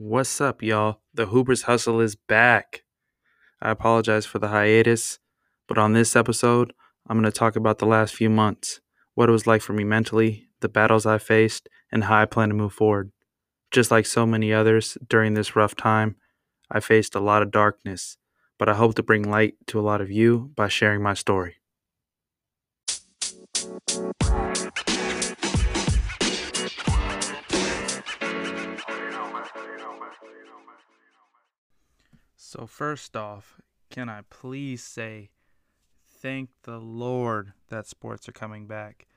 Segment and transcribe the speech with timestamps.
[0.00, 1.00] What's up, y'all?
[1.12, 2.84] The Hoopers Hustle is back.
[3.60, 5.18] I apologize for the hiatus,
[5.66, 6.72] but on this episode,
[7.08, 8.78] I'm going to talk about the last few months,
[9.16, 12.48] what it was like for me mentally, the battles I faced, and how I plan
[12.50, 13.10] to move forward.
[13.72, 16.14] Just like so many others during this rough time,
[16.70, 18.18] I faced a lot of darkness,
[18.56, 21.56] but I hope to bring light to a lot of you by sharing my story.
[32.40, 33.60] So, first off,
[33.90, 35.30] can I please say
[36.06, 39.08] thank the Lord that sports are coming back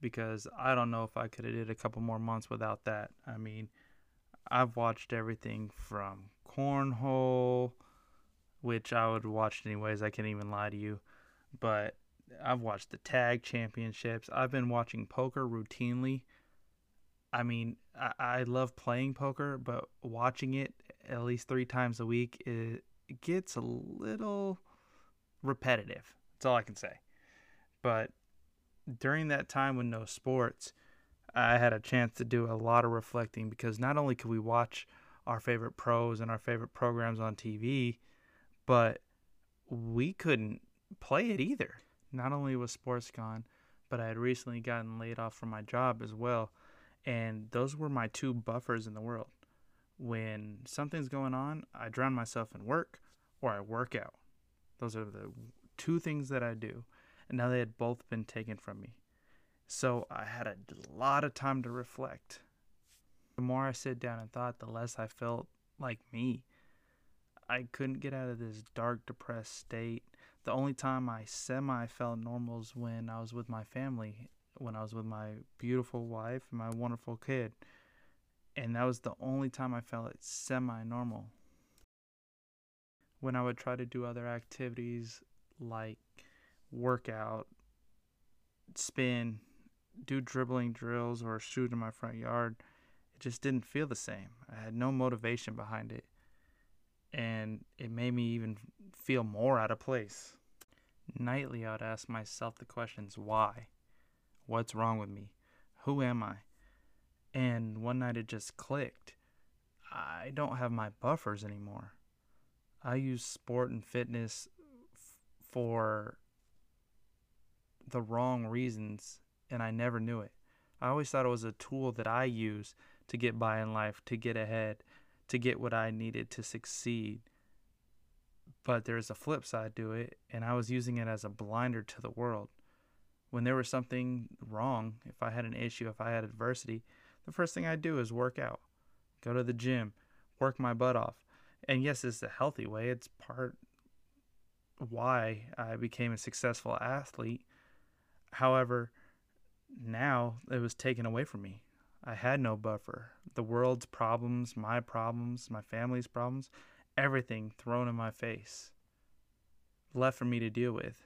[0.00, 3.10] because I don't know if I could have did a couple more months without that.
[3.26, 3.68] I mean,
[4.50, 7.72] I've watched everything from cornhole,
[8.62, 10.02] which I would watch anyways.
[10.02, 11.00] I can't even lie to you,
[11.60, 11.96] but
[12.42, 14.30] I've watched the tag championships.
[14.32, 16.22] I've been watching poker routinely.
[17.30, 20.72] I mean, I, I love playing poker, but watching it
[21.10, 22.84] at least three times a week it,
[23.20, 24.58] gets a little
[25.42, 26.14] repetitive.
[26.34, 27.00] That's all I can say.
[27.82, 28.10] But
[28.98, 30.72] during that time with no sports,
[31.34, 34.38] I had a chance to do a lot of reflecting because not only could we
[34.38, 34.86] watch
[35.26, 37.98] our favorite pros and our favorite programs on TV,
[38.66, 39.00] but
[39.68, 40.60] we couldn't
[40.98, 41.74] play it either.
[42.12, 43.44] Not only was sports gone,
[43.88, 46.50] but I had recently gotten laid off from my job as well.
[47.04, 49.28] And those were my two buffers in the world.
[50.02, 53.00] When something's going on, I drown myself in work
[53.42, 54.14] or I work out.
[54.78, 55.30] Those are the
[55.76, 56.84] two things that I do.
[57.28, 58.94] And now they had both been taken from me.
[59.66, 60.56] So I had a
[60.90, 62.40] lot of time to reflect.
[63.36, 65.48] The more I sit down and thought, the less I felt
[65.78, 66.44] like me.
[67.48, 70.02] I couldn't get out of this dark, depressed state.
[70.44, 74.76] The only time I semi felt normal was when I was with my family, when
[74.76, 75.28] I was with my
[75.58, 77.52] beautiful wife and my wonderful kid.
[78.60, 81.24] And that was the only time I felt semi normal.
[83.20, 85.22] When I would try to do other activities
[85.58, 85.98] like
[86.70, 87.46] workout,
[88.74, 89.40] spin,
[90.04, 92.56] do dribbling drills, or shoot in my front yard,
[93.14, 94.28] it just didn't feel the same.
[94.50, 96.04] I had no motivation behind it.
[97.14, 98.58] And it made me even
[98.94, 100.36] feel more out of place.
[101.18, 103.68] Nightly, I would ask myself the questions why?
[104.44, 105.32] What's wrong with me?
[105.84, 106.36] Who am I?
[107.32, 109.14] And one night it just clicked.
[109.92, 111.94] I don't have my buffers anymore.
[112.82, 114.48] I use sport and fitness
[114.94, 116.18] f- for
[117.86, 119.20] the wrong reasons,
[119.50, 120.32] and I never knew it.
[120.80, 122.74] I always thought it was a tool that I use
[123.08, 124.78] to get by in life, to get ahead,
[125.28, 127.20] to get what I needed to succeed.
[128.64, 131.82] But there's a flip side to it, and I was using it as a blinder
[131.82, 132.48] to the world.
[133.30, 136.82] When there was something wrong, if I had an issue, if I had adversity,
[137.30, 138.58] the first thing I do is work out,
[139.24, 139.92] go to the gym,
[140.40, 141.14] work my butt off.
[141.68, 142.88] And yes, it's a healthy way.
[142.88, 143.56] It's part
[144.78, 147.42] why I became a successful athlete.
[148.32, 148.90] However,
[149.80, 151.62] now it was taken away from me.
[152.02, 153.12] I had no buffer.
[153.34, 156.50] The world's problems, my problems, my family's problems,
[156.98, 158.72] everything thrown in my face,
[159.94, 161.00] left for me to deal with.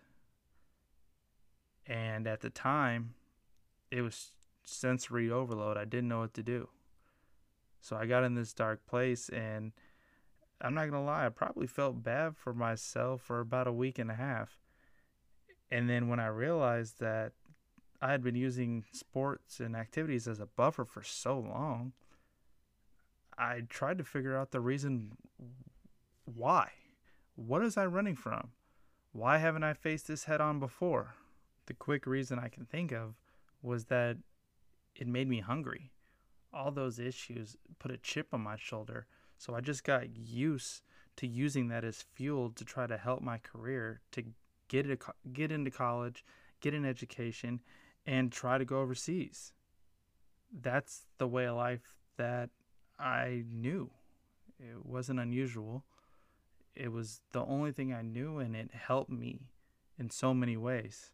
[1.87, 3.13] And at the time,
[3.91, 4.31] it was
[4.65, 5.77] sensory overload.
[5.77, 6.69] I didn't know what to do.
[7.81, 9.73] So I got in this dark place, and
[10.61, 13.99] I'm not going to lie, I probably felt bad for myself for about a week
[13.99, 14.59] and a half.
[15.71, 17.33] And then when I realized that
[18.01, 21.93] I had been using sports and activities as a buffer for so long,
[23.37, 25.17] I tried to figure out the reason
[26.25, 26.71] why.
[27.37, 28.51] What is I running from?
[29.13, 31.15] Why haven't I faced this head on before?
[31.67, 33.15] The quick reason I can think of
[33.63, 34.19] was that
[34.95, 35.91] it made me hungry.
[36.53, 39.07] All those issues put a chip on my shoulder,
[39.37, 40.83] so I just got used
[41.17, 44.23] to using that as fuel to try to help my career to
[44.69, 46.25] get it, get into college,
[46.61, 47.61] get an education,
[48.07, 49.53] and try to go overseas.
[50.53, 52.51] That's the way of life that
[52.99, 53.91] I knew.
[54.59, 55.85] It wasn't unusual.
[56.75, 59.51] It was the only thing I knew, and it helped me
[59.99, 61.13] in so many ways.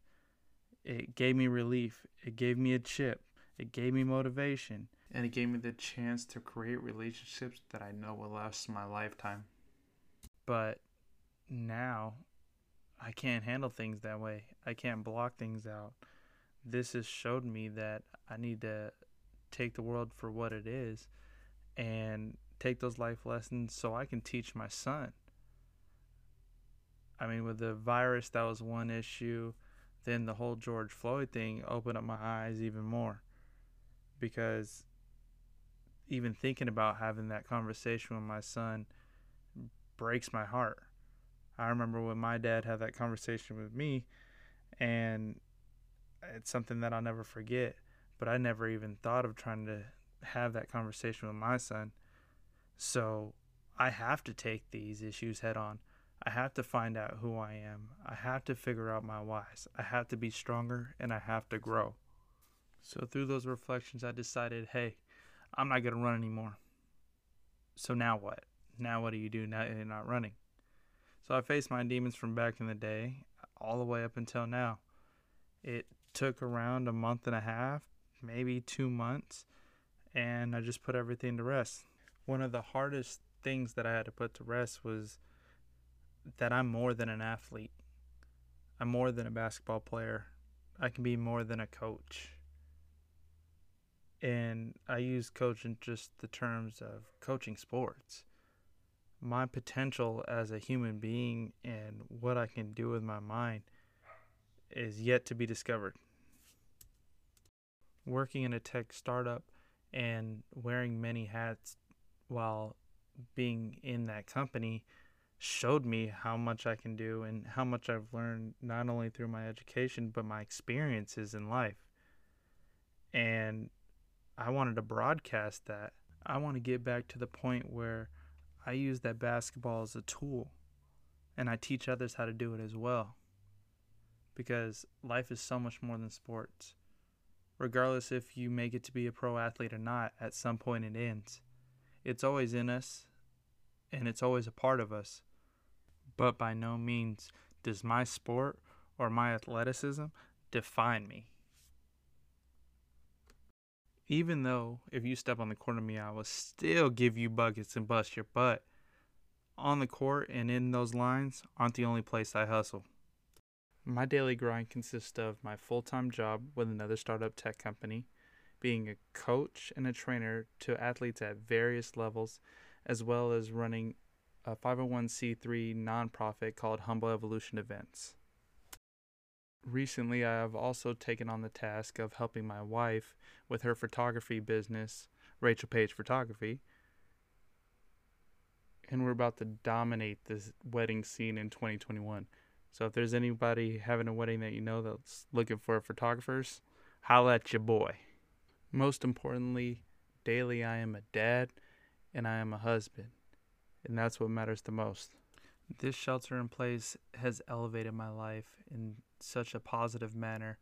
[0.84, 2.06] It gave me relief.
[2.24, 3.22] It gave me a chip.
[3.60, 4.88] It gave me motivation.
[5.12, 8.86] And it gave me the chance to create relationships that I know will last my
[8.86, 9.44] lifetime.
[10.46, 10.78] But
[11.50, 12.14] now
[12.98, 14.44] I can't handle things that way.
[14.64, 15.92] I can't block things out.
[16.64, 18.92] This has showed me that I need to
[19.50, 21.08] take the world for what it is
[21.76, 25.12] and take those life lessons so I can teach my son.
[27.20, 29.52] I mean, with the virus, that was one issue.
[30.04, 33.20] Then the whole George Floyd thing opened up my eyes even more
[34.20, 34.84] because
[36.08, 38.86] even thinking about having that conversation with my son
[39.96, 40.78] breaks my heart.
[41.58, 44.06] I remember when my dad had that conversation with me,
[44.78, 45.38] and
[46.34, 47.76] it's something that I'll never forget.
[48.18, 49.82] But I never even thought of trying to
[50.22, 51.92] have that conversation with my son.
[52.76, 53.34] So
[53.78, 55.78] I have to take these issues head on.
[56.22, 57.90] I have to find out who I am.
[58.04, 59.66] I have to figure out my whys.
[59.78, 61.94] I have to be stronger and I have to grow.
[62.82, 64.96] So through those reflections, I decided, hey,
[65.54, 66.58] I'm not going to run anymore.
[67.76, 68.44] So now what?
[68.78, 70.32] Now what do you do now you're not running?
[71.26, 73.24] So I faced my demons from back in the day
[73.60, 74.78] all the way up until now.
[75.62, 77.82] It took around a month and a half,
[78.22, 79.44] maybe two months,
[80.14, 81.84] and I just put everything to rest.
[82.24, 85.18] One of the hardest things that I had to put to rest was
[86.38, 87.70] that I'm more than an athlete.
[88.80, 90.26] I'm more than a basketball player.
[90.80, 92.30] I can be more than a coach.
[94.22, 98.24] And I use coach in just the terms of coaching sports.
[99.20, 103.62] My potential as a human being and what I can do with my mind
[104.70, 105.96] is yet to be discovered.
[108.06, 109.44] Working in a tech startup
[109.92, 111.76] and wearing many hats
[112.28, 112.76] while
[113.34, 114.84] being in that company
[115.38, 119.28] showed me how much I can do and how much I've learned not only through
[119.28, 121.76] my education but my experiences in life.
[123.12, 123.70] And
[124.40, 125.92] I wanted to broadcast that.
[126.24, 128.08] I want to get back to the point where
[128.66, 130.52] I use that basketball as a tool
[131.36, 133.16] and I teach others how to do it as well.
[134.34, 136.74] Because life is so much more than sports.
[137.58, 140.84] Regardless if you make it to be a pro athlete or not, at some point
[140.84, 141.42] it ends.
[142.04, 143.06] It's always in us
[143.92, 145.20] and it's always a part of us
[146.20, 147.30] but by no means
[147.62, 148.58] does my sport
[148.98, 150.04] or my athleticism
[150.50, 151.28] define me.
[154.10, 157.30] Even though if you step on the court of me, I will still give you
[157.30, 158.64] buckets and bust your butt.
[159.56, 162.82] On the court and in those lines aren't the only place I hustle.
[163.84, 168.08] My daily grind consists of my full time job with another startup tech company,
[168.58, 172.40] being a coach and a trainer to athletes at various levels,
[172.84, 173.94] as well as running
[174.44, 178.16] a 501c3 nonprofit called Humble Evolution Events.
[179.64, 183.14] Recently, I have also taken on the task of helping my wife
[183.48, 185.08] with her photography business,
[185.40, 186.60] Rachel Page Photography.
[188.88, 192.26] And we're about to dominate this wedding scene in 2021.
[192.72, 196.62] So if there's anybody having a wedding that you know that's looking for photographers,
[197.02, 197.96] holla at your boy.
[198.72, 199.82] Most importantly,
[200.24, 201.50] daily I am a dad
[202.14, 203.08] and I am a husband
[203.84, 205.10] and that's what matters the most.
[205.78, 210.58] This shelter in place has elevated my life in such a positive manner.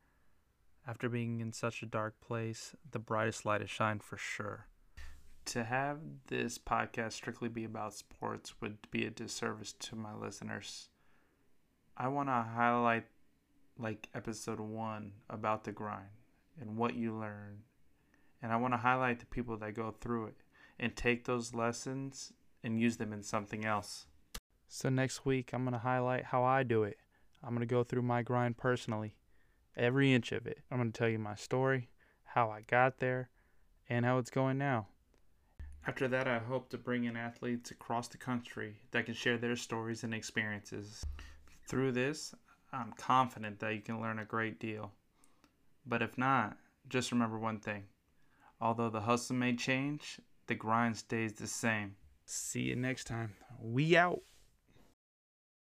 [0.87, 4.67] After being in such a dark place, the brightest light has shined for sure.
[5.47, 10.89] To have this podcast strictly be about sports would be a disservice to my listeners.
[11.97, 13.07] I want to highlight,
[13.79, 16.09] like episode one, about the grind
[16.61, 17.63] and what you learn.
[18.43, 20.37] And I want to highlight the people that go through it
[20.79, 22.33] and take those lessons
[22.63, 24.07] and use them in something else.
[24.69, 26.99] So, next week, I'm going to highlight how I do it.
[27.43, 29.17] I'm going to go through my grind personally,
[29.77, 30.59] every inch of it.
[30.71, 31.89] I'm going to tell you my story,
[32.25, 33.31] how I got there,
[33.89, 34.89] and how it's going now.
[35.87, 39.57] After that, I hope to bring in athletes across the country that can share their
[39.57, 41.05] stories and experiences.
[41.67, 42.35] Through this,
[42.73, 44.93] I'm confident that you can learn a great deal.
[45.87, 47.85] But if not, just remember one thing
[48.61, 51.95] although the hustle may change, the grind stays the same.
[52.27, 53.35] See you next time.
[53.61, 54.21] We out.